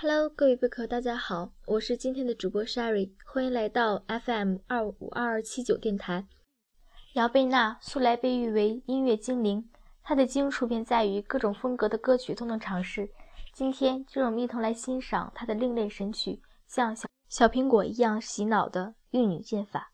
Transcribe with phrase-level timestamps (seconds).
[0.00, 6.24] Hello，各位贝壳，大家好，我是今天的主播 Sherry，欢迎来到 FM 二五二二七九电台。
[7.14, 9.68] 姚贝娜素来被誉为音乐精灵，
[10.04, 13.10] 她的精处便在于各种风格的歌曲都能尝试。
[13.52, 19.90] 今天就让我们一同来欣赏她的另类神曲，像小小苹果一样洗脑的玉女剑法。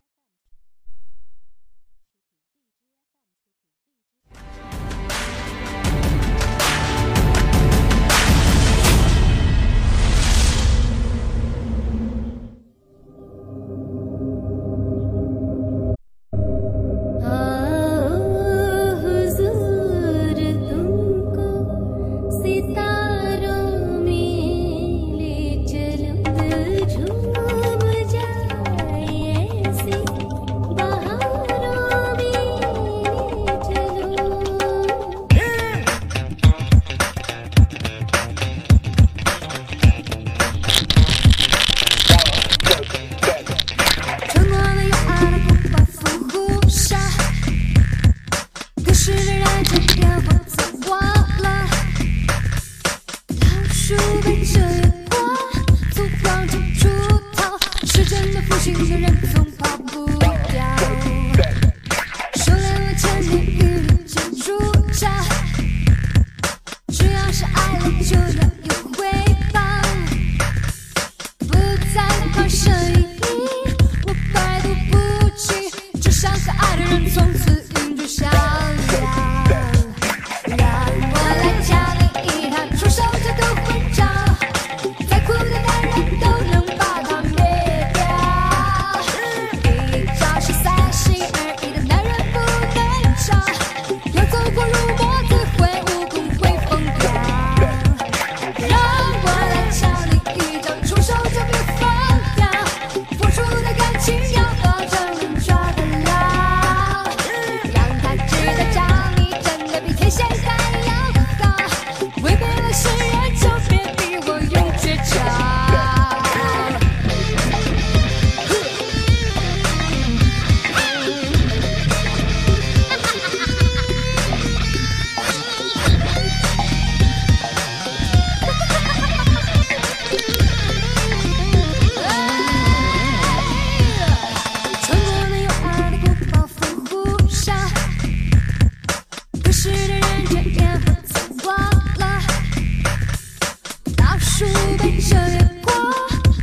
[144.36, 144.44] 树
[144.78, 145.72] 被遮掩过，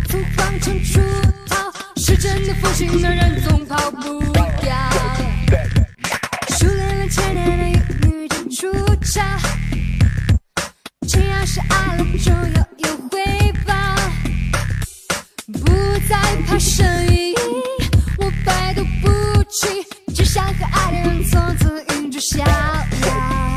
[0.07, 1.01] 从广成出
[1.45, 4.21] 逃，时间的父亲的人总跑不
[4.61, 4.73] 掉。
[6.57, 8.71] 树林了千年的幼女正出
[9.03, 9.21] 窍，
[11.05, 13.73] 只要是爱了就要有回报，
[15.51, 15.65] 不
[16.07, 17.35] 再怕声音，
[18.19, 19.83] 我百毒不侵，
[20.15, 23.50] 只想和爱的人从此隐居逍遥。